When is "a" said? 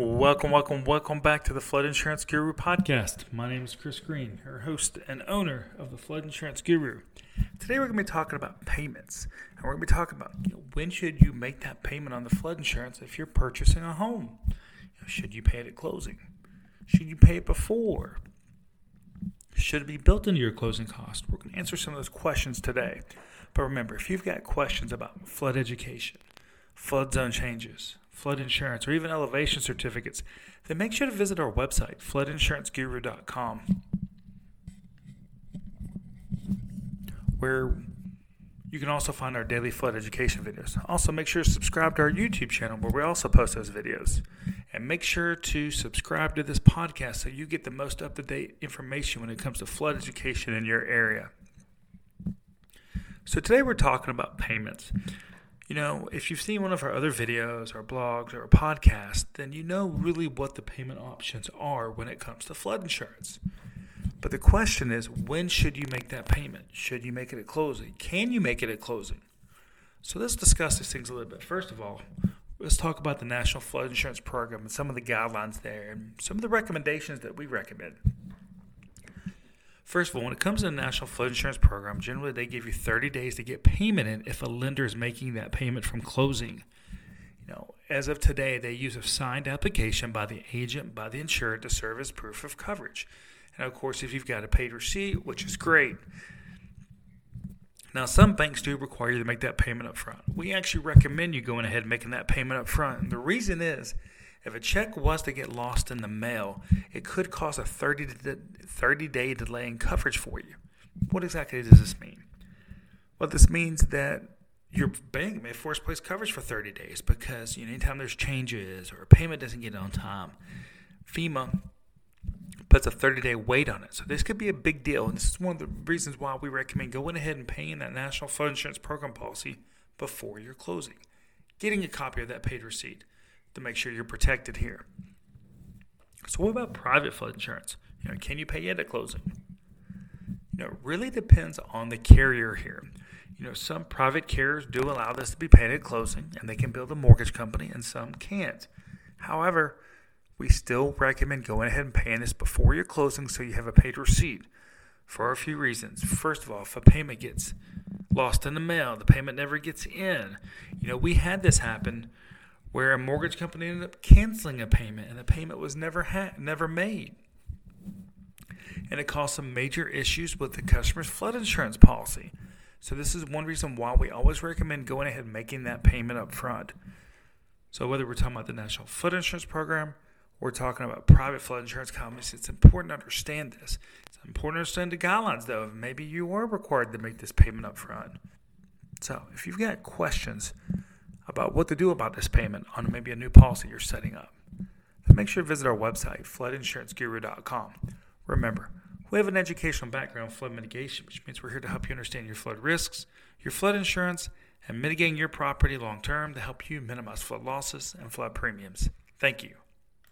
13.82-13.92, 58.42-58.48, 71.10-71.12, 84.42-84.46, 88.96-89.02, 94.44-94.48, 104.54-104.60, 107.58-107.64, 119.02-119.06, 122.86-122.90, 124.48-124.54, 131.82-131.88, 146.90-146.96, 153.66-153.72, 155.30-155.36, 156.76-156.80, 162.92-162.98, 164.60-164.66, 193.10-193.16